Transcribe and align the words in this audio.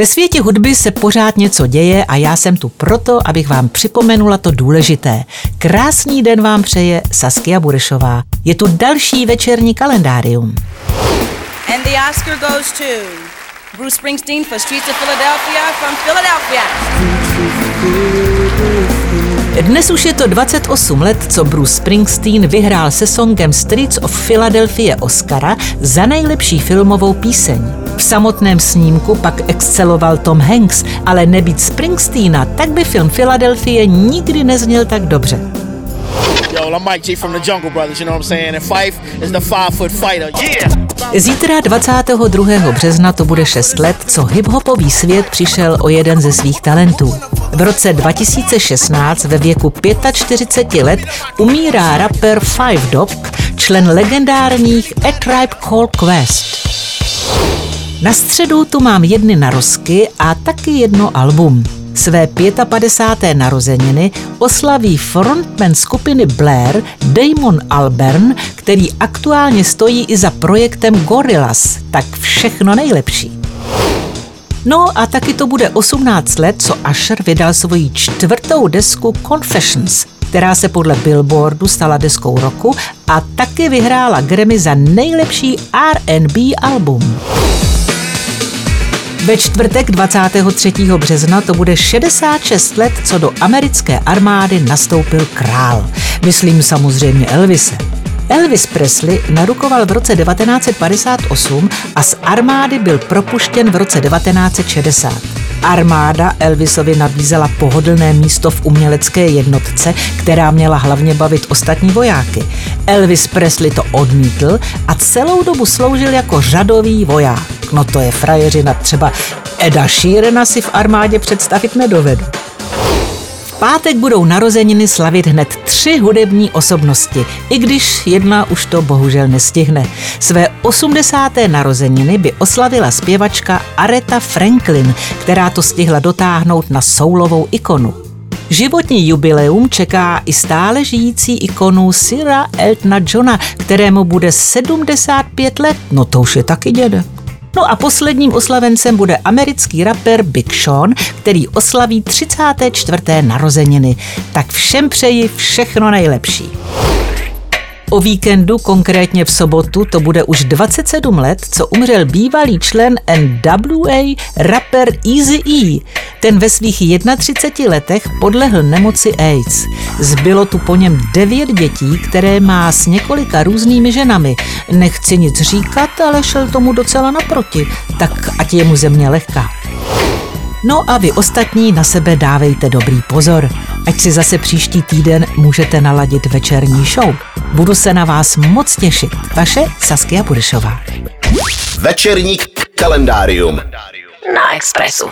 Ve 0.00 0.06
světě 0.06 0.40
hudby 0.40 0.74
se 0.74 0.90
pořád 0.90 1.36
něco 1.36 1.66
děje 1.66 2.04
a 2.04 2.16
já 2.16 2.36
jsem 2.36 2.56
tu 2.56 2.68
proto, 2.68 3.28
abych 3.28 3.48
vám 3.48 3.68
připomenula 3.68 4.38
to 4.38 4.50
důležité. 4.50 5.24
Krásný 5.58 6.22
den 6.22 6.42
vám 6.42 6.62
přeje 6.62 7.02
Saskia 7.12 7.60
Burešová. 7.60 8.22
Je 8.44 8.54
tu 8.54 8.66
další 8.66 9.26
večerní 9.26 9.74
kalendárium. 9.74 10.54
And 11.74 11.84
the 11.84 11.90
Oscar 12.10 12.38
goes 12.38 12.72
to 12.72 12.84
Bruce 13.76 13.96
Springsteen 13.96 14.44
for 14.44 14.58
Streets 14.58 14.88
of 14.88 14.96
Philadelphia 14.96 15.60
from 15.80 15.96
Philadelphia. 16.04 16.62
Dnes 19.62 19.90
už 19.90 20.04
je 20.04 20.14
to 20.14 20.26
28 20.26 21.02
let, 21.02 21.32
co 21.32 21.44
Bruce 21.44 21.74
Springsteen 21.74 22.46
vyhrál 22.46 22.90
se 22.90 23.06
songem 23.06 23.52
Streets 23.52 23.98
of 24.02 24.26
Philadelphia 24.26 24.96
Oscara 25.00 25.56
za 25.80 26.06
nejlepší 26.06 26.58
filmovou 26.58 27.14
píseň. 27.14 27.89
V 28.00 28.02
samotném 28.02 28.60
snímku 28.60 29.14
pak 29.14 29.40
exceloval 29.50 30.16
Tom 30.16 30.40
Hanks, 30.40 30.84
ale 31.06 31.26
nebýt 31.26 31.60
Springsteena, 31.60 32.44
tak 32.44 32.70
by 32.70 32.84
film 32.84 33.10
Philadelphia 33.10 33.84
nikdy 33.86 34.44
nezněl 34.44 34.84
tak 34.84 35.06
dobře. 35.06 35.40
Yo, 36.52 36.68
I'm 36.68 36.84
Mike 36.92 36.98
G 36.98 37.16
from 37.16 37.32
the 37.32 37.50
Jungle 37.50 37.70
Brothers, 37.70 38.00
you 38.00 38.06
know 38.06 38.18
what 38.18 38.22
I'm 38.22 38.28
saying? 38.28 38.54
And 38.54 38.62
Fife 38.62 39.24
is 39.24 39.30
the 39.30 39.40
five 39.40 39.70
foot 39.70 39.92
fighter. 39.92 40.30
Yeah! 40.42 41.20
Zítra 41.20 41.60
22. 41.60 42.72
března 42.72 43.12
to 43.12 43.24
bude 43.24 43.46
6 43.46 43.78
let, 43.78 43.96
co 44.06 44.24
hiphopový 44.24 44.90
svět 44.90 45.26
přišel 45.30 45.76
o 45.80 45.88
jeden 45.88 46.20
ze 46.20 46.32
svých 46.32 46.60
talentů. 46.60 47.14
V 47.52 47.62
roce 47.62 47.92
2016 47.92 49.24
ve 49.24 49.38
věku 49.38 49.72
45 50.12 50.82
let 50.82 51.00
umírá 51.38 51.98
rapper 51.98 52.40
Five 52.40 52.86
Dog, 52.90 53.10
člen 53.56 53.88
legendárních 53.88 54.92
A 55.08 55.12
Tribe 55.12 55.54
Called 55.68 55.96
Quest. 55.96 56.70
Na 58.02 58.12
středu 58.12 58.64
tu 58.64 58.80
mám 58.80 59.04
jedny 59.04 59.36
narozky 59.36 60.08
a 60.18 60.34
taky 60.34 60.70
jedno 60.70 61.16
album. 61.16 61.64
Své 61.94 62.28
55. 62.64 63.34
narozeniny 63.34 64.10
oslaví 64.38 64.96
frontman 64.96 65.74
skupiny 65.74 66.26
Blair 66.26 66.82
Damon 67.02 67.58
Albarn, 67.70 68.34
který 68.54 68.92
aktuálně 68.92 69.64
stojí 69.64 70.04
i 70.04 70.16
za 70.16 70.30
projektem 70.30 70.94
Gorillaz. 71.04 71.78
Tak 71.90 72.04
všechno 72.20 72.74
nejlepší. 72.74 73.40
No 74.64 74.98
a 74.98 75.06
taky 75.06 75.34
to 75.34 75.46
bude 75.46 75.70
18 75.70 76.38
let, 76.38 76.62
co 76.62 76.76
Asher 76.84 77.22
vydal 77.22 77.54
svoji 77.54 77.90
čtvrtou 77.90 78.68
desku 78.68 79.12
Confessions, 79.28 80.06
která 80.28 80.54
se 80.54 80.68
podle 80.68 80.96
Billboardu 81.04 81.68
stala 81.68 81.98
deskou 81.98 82.40
roku 82.40 82.74
a 83.08 83.20
taky 83.34 83.68
vyhrála 83.68 84.20
Grammy 84.20 84.58
za 84.58 84.74
nejlepší 84.74 85.56
R&B 85.72 86.40
album. 86.62 87.20
Ve 89.24 89.36
čtvrtek 89.36 89.90
23. 89.90 90.72
března 90.96 91.40
to 91.40 91.54
bude 91.54 91.76
66 91.76 92.76
let, 92.76 92.92
co 93.04 93.18
do 93.18 93.32
americké 93.40 93.98
armády 93.98 94.60
nastoupil 94.60 95.26
král. 95.34 95.90
Myslím 96.24 96.62
samozřejmě 96.62 97.26
Elvise. 97.26 97.78
Elvis 98.28 98.66
Presley 98.66 99.20
narukoval 99.30 99.86
v 99.86 99.92
roce 99.92 100.16
1958 100.16 101.68
a 101.96 102.02
z 102.02 102.14
armády 102.22 102.78
byl 102.78 102.98
propuštěn 102.98 103.70
v 103.70 103.76
roce 103.76 104.00
1960. 104.00 105.22
Armáda 105.62 106.34
Elvisovi 106.38 106.96
nabízela 106.96 107.50
pohodlné 107.58 108.12
místo 108.12 108.50
v 108.50 108.66
umělecké 108.66 109.26
jednotce, 109.26 109.94
která 110.16 110.50
měla 110.50 110.76
hlavně 110.76 111.14
bavit 111.14 111.46
ostatní 111.48 111.90
vojáky. 111.90 112.44
Elvis 112.86 113.26
Presley 113.26 113.70
to 113.70 113.84
odmítl 113.92 114.58
a 114.88 114.94
celou 114.94 115.42
dobu 115.42 115.66
sloužil 115.66 116.12
jako 116.12 116.40
řadový 116.40 117.04
voják. 117.04 117.59
No 117.72 117.84
to 117.84 118.00
je 118.00 118.10
frajeřina, 118.10 118.74
třeba 118.74 119.12
Eda 119.58 119.88
Sheerana 119.88 120.44
si 120.44 120.60
v 120.60 120.70
armádě 120.72 121.18
představit 121.18 121.76
nedovedu 121.76 122.24
pátek 123.60 123.96
budou 123.96 124.24
narozeniny 124.24 124.88
slavit 124.88 125.26
hned 125.26 125.48
tři 125.64 125.98
hudební 125.98 126.50
osobnosti, 126.50 127.26
i 127.50 127.58
když 127.58 128.06
jedna 128.06 128.50
už 128.50 128.66
to 128.66 128.82
bohužel 128.82 129.28
nestihne. 129.28 129.86
Své 130.20 130.48
80. 130.62 131.32
narozeniny 131.46 132.18
by 132.18 132.32
oslavila 132.32 132.90
zpěvačka 132.90 133.62
Aretha 133.76 134.20
Franklin, 134.20 134.94
která 135.20 135.50
to 135.50 135.62
stihla 135.62 135.98
dotáhnout 135.98 136.70
na 136.70 136.80
soulovou 136.80 137.48
ikonu. 137.50 137.94
Životní 138.50 139.08
jubileum 139.08 139.70
čeká 139.70 140.22
i 140.26 140.32
stále 140.32 140.84
žijící 140.84 141.38
ikonu 141.38 141.92
Sira 141.92 142.46
Eltona 142.58 143.00
Johna, 143.06 143.38
kterému 143.56 144.04
bude 144.04 144.32
75 144.32 145.58
let. 145.58 145.76
No 145.90 146.04
to 146.04 146.20
už 146.20 146.36
je 146.36 146.44
taky 146.44 146.70
dědek. 146.70 147.19
No 147.56 147.70
a 147.70 147.76
posledním 147.76 148.32
oslavencem 148.32 148.96
bude 148.96 149.16
americký 149.16 149.84
rapper 149.84 150.22
Big 150.22 150.54
Sean, 150.54 150.94
který 151.18 151.48
oslaví 151.48 152.02
34. 152.02 153.02
narozeniny. 153.22 153.96
Tak 154.32 154.52
všem 154.52 154.88
přeji 154.88 155.28
všechno 155.28 155.90
nejlepší. 155.90 156.50
O 157.90 158.00
víkendu, 158.00 158.58
konkrétně 158.58 159.24
v 159.24 159.30
sobotu, 159.30 159.84
to 159.84 160.00
bude 160.00 160.22
už 160.22 160.44
27 160.44 161.18
let, 161.18 161.46
co 161.50 161.66
umřel 161.66 162.04
bývalý 162.04 162.58
člen 162.58 162.94
NWA, 163.18 164.14
rapper 164.36 164.88
Easy 165.16 165.42
E. 165.48 165.80
Ten 166.20 166.38
ve 166.38 166.50
svých 166.50 166.82
31 167.18 167.74
letech 167.74 168.02
podlehl 168.20 168.62
nemoci 168.62 169.14
AIDS. 169.14 169.64
Zbylo 170.00 170.44
tu 170.44 170.58
po 170.58 170.76
něm 170.76 170.98
devět 171.14 171.52
dětí, 171.52 171.98
které 172.08 172.40
má 172.40 172.72
s 172.72 172.86
několika 172.86 173.42
různými 173.42 173.92
ženami. 173.92 174.36
Nechci 174.72 175.18
nic 175.18 175.40
říkat, 175.40 176.00
ale 176.00 176.22
šel 176.22 176.48
tomu 176.48 176.72
docela 176.72 177.10
naproti, 177.10 177.66
tak 177.98 178.30
ať 178.38 178.54
je 178.54 178.64
mu 178.64 178.76
země 178.76 179.08
lehká. 179.08 179.48
No 180.64 180.90
a 180.90 180.98
vy 180.98 181.12
ostatní 181.12 181.72
na 181.72 181.84
sebe 181.84 182.16
dávejte 182.16 182.68
dobrý 182.68 183.02
pozor, 183.08 183.48
ať 183.86 184.00
si 184.00 184.12
zase 184.12 184.38
příští 184.38 184.82
týden 184.82 185.26
můžete 185.36 185.80
naladit 185.80 186.26
večerní 186.26 186.84
show. 186.84 187.16
Budu 187.52 187.74
se 187.74 187.94
na 187.94 188.04
vás 188.04 188.36
moc 188.36 188.76
těšit. 188.76 189.10
Vaše 189.36 189.60
Saskia 189.78 190.22
Buršová. 190.22 190.80
Večerní 191.78 192.36
kalendárium 192.74 193.60
na 194.34 194.54
Expressu. 194.56 195.08